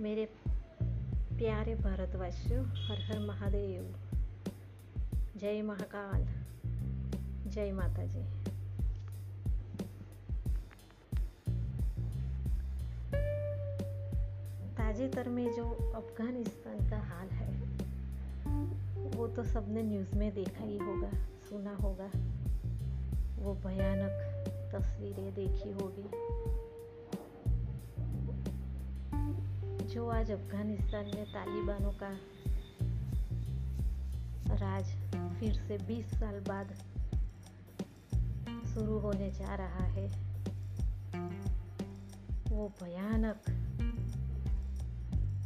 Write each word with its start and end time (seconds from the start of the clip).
मेरे 0.00 0.26
प्यारे 1.38 1.74
भारतवासियों 1.74 2.66
हर 2.66 3.00
हर 3.00 3.18
महादेव। 3.18 3.96
जय 5.36 5.62
महाकाल। 5.62 6.28
जय 7.50 7.72
माता 7.72 8.06
जी 8.06 8.22
ताजेतर 14.74 15.28
में 15.28 15.52
जो 15.56 15.70
अफ़गानिस्तान 15.70 16.90
का 16.90 16.98
हाल 16.98 17.28
है, 17.28 17.54
वो 19.10 19.28
तो 19.28 19.44
सबने 19.44 19.82
न्यूज़ 19.82 20.16
में 20.16 20.34
देखा 20.34 20.64
ही 20.64 20.78
होगा, 20.78 21.10
सुना 21.50 21.74
होगा। 21.74 22.10
वो 23.42 23.54
भयानक 23.54 24.44
तस्वीरें 24.74 25.34
देखी 25.34 25.72
होगी। 25.72 26.30
जो 29.90 30.06
आज 30.08 30.30
अफ़गानिस्तान 30.30 31.06
में 31.06 31.24
तालिबानों 31.26 31.90
का 32.02 32.08
राज 34.56 34.90
फिर 35.38 35.54
से 35.68 35.78
20 35.86 36.12
साल 36.18 36.38
बाद 36.48 36.74
शुरू 38.74 38.98
होने 38.98 39.30
जा 39.30 39.54
रहा 39.54 39.84
है, 39.86 40.06
वो 42.50 42.68
भयानक 42.82 43.50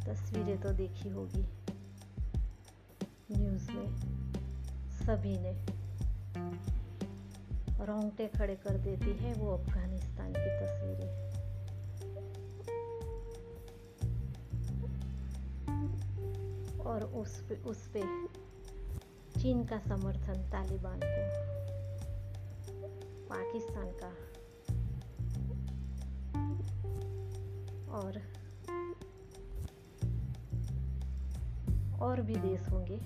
तस्वीरें 0.07 0.59
तो 0.61 0.73
देखी 0.73 1.09
होगी। 1.09 1.45
न्यूज़ 3.31 3.71
में 3.71 3.89
सभी 4.99 5.35
ने 5.39 5.53
रोंगटे 7.85 8.27
खड़े 8.27 8.55
कर 8.55 8.77
देती 8.77 9.11
है 9.23 9.33
वो 9.33 9.47
अफ़गानिस्तान 9.57 10.29
की 10.29 10.49
तस्वीरें 10.59 10.64
और 16.85 17.03
उस 17.03 17.41
पे 17.49 17.55
उस 17.55 17.87
पे 17.87 18.01
चीन 19.41 19.65
का 19.65 19.79
समर्थन 19.79 20.49
तालिबान 20.49 20.99
को। 21.03 21.55
पाकिस्तान 23.29 23.91
का। 23.91 24.11
और 27.91 28.35
और 32.01 32.21
भी 32.21 32.35
देश 32.35 32.69
होंगे। 32.69 32.97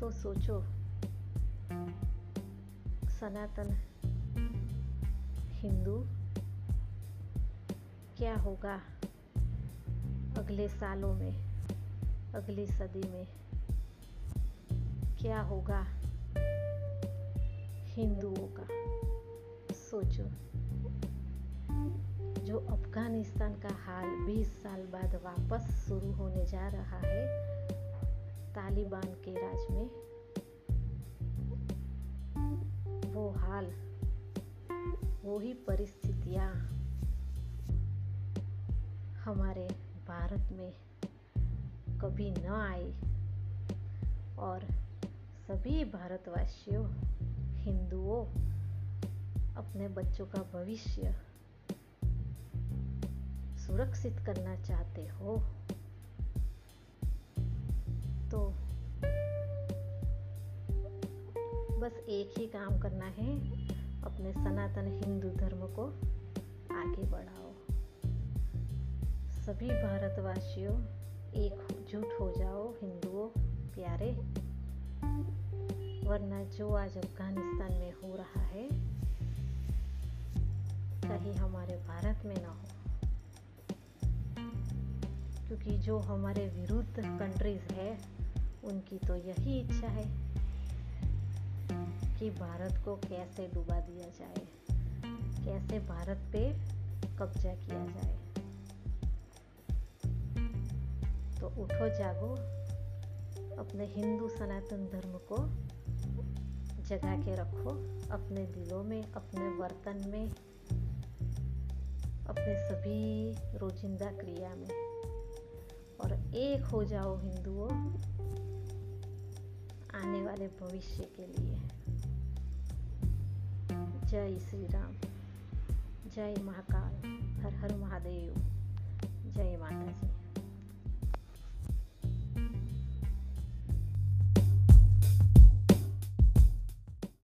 तो 0.00 0.10
सोचो, 0.10 0.60
सनातन 3.08 3.80
हिंदू 5.52 6.04
क्या 8.16 8.34
होगा? 8.34 8.80
अगले 10.40 10.68
सालों 10.68 11.14
में, 11.14 11.32
अगली 12.34 12.66
सदी 12.66 13.08
में 13.08 13.26
क्या 15.18 15.40
होगा? 15.40 15.86
हिंदुओं 17.76 18.48
का 18.58 18.66
सोचो। 19.74 20.24
जो 22.44 22.58
अफ़गानिस्तान 22.58 23.54
का 23.54 23.68
हाल 23.68 24.26
20 24.26 24.62
साल 24.62 24.80
बाद 24.80 25.14
वापस 25.14 25.86
शुरू 25.88 26.12
होने 26.12 26.46
जा 26.46 26.68
रहा 26.68 26.98
है, 27.04 27.26
तालिबान 28.54 29.14
के 29.24 29.34
राज 29.34 29.66
में, 29.70 29.86
वो 33.12 33.30
हाल, 33.30 33.66
वो 35.24 35.38
ही 35.38 35.54
परिस्थितियाँ 35.54 36.54
हमारे 39.24 39.89
भारत 40.10 40.52
में 40.52 40.72
कभी 42.00 42.30
न 42.30 42.46
आए। 42.52 42.90
और 44.38 44.60
सभी 45.46 45.84
भारतवासियों, 45.84 46.84
हिंदुओं, 47.58 48.24
अपने 49.56 49.88
बच्चों 49.88 50.26
का 50.26 50.42
भविष्य 50.52 51.14
सुरक्षित 53.58 54.18
करना 54.26 54.54
चाहते 54.62 55.06
हो 55.08 55.36
तो 58.30 58.40
बस 61.80 61.98
एक 62.08 62.38
ही 62.38 62.46
काम 62.46 62.78
करना 62.78 63.06
है, 63.18 63.36
अपने 64.02 64.32
सनातन 64.32 64.88
हिंदू 65.04 65.28
धर्म 65.36 65.66
को 65.76 65.86
आगे 66.76 67.04
बढ़ाओ। 67.10 67.39
सभी 69.40 69.68
भारतवासियों 69.68 70.74
एकजुट 71.34 72.08
हो 72.20 72.32
जाओ, 72.38 72.72
हिंदुओं, 72.72 73.28
प्यारे। 73.74 74.10
वरना 76.08 76.44
जो 76.44 76.74
आज 76.74 76.96
अफ़गानिस्तान 76.96 77.72
में 77.72 77.92
हो 77.92 78.16
रहा 78.16 78.40
है, 78.40 78.68
कहीं 81.02 81.34
हमारे 81.34 81.76
भारत 81.76 82.22
में 82.24 82.42
ना 82.42 82.48
हो। 82.48 82.68
क्योंकि 85.48 85.78
जो 85.78 85.98
हमारे 85.98 86.48
विरुद्ध 86.48 86.96
कंट्रीज़ 86.98 87.72
है, 87.72 87.98
उनकी 88.64 88.98
तो 88.98 89.16
यही 89.16 89.60
इच्छा 89.60 89.86
है 89.86 90.04
कि 92.18 92.30
भारत 92.30 92.82
को 92.84 92.96
कैसे 92.96 93.50
डुबा 93.54 93.80
दिया 93.80 94.08
जाए, 94.08 94.48
कैसे 95.44 95.78
भारत 95.78 96.18
पे 96.32 96.52
कब्जा 97.18 97.54
किया 97.54 97.86
जाए। 97.86 98.29
तो 101.40 101.46
उठो 101.46 101.88
जागो, 101.98 102.34
अपने 103.56 103.86
हिंदू 103.86 104.28
सनातन 104.28 104.88
धर्म 104.92 105.12
को 105.32 105.36
जगा 106.84 107.16
के 107.16 107.34
रखो, 107.34 107.70
अपने 108.14 108.46
दिलों 108.46 108.84
में, 108.84 109.12
अपने 109.12 109.50
बर्तन 109.50 110.08
में, 110.08 110.30
अपने 112.26 112.68
सभी 112.68 113.32
रोजिंदा 113.58 114.06
क्रिया 114.06 114.54
में। 114.54 114.70
और 116.00 116.34
एक 116.34 116.64
हो 116.64 116.84
जाओ 116.84 117.18
हिंदुओं, 117.18 117.70
आने 120.02 120.22
वाले 120.22 120.48
भविष्य 120.48 121.08
के 121.20 121.26
लिए। 121.26 121.58
जय 124.08 124.38
श्री 124.38 124.66
राम, 124.66 124.92
जय 126.10 126.34
महाकाल, 126.42 126.94
हर 127.42 127.54
हर 127.54 127.76
महादेव 127.76 128.34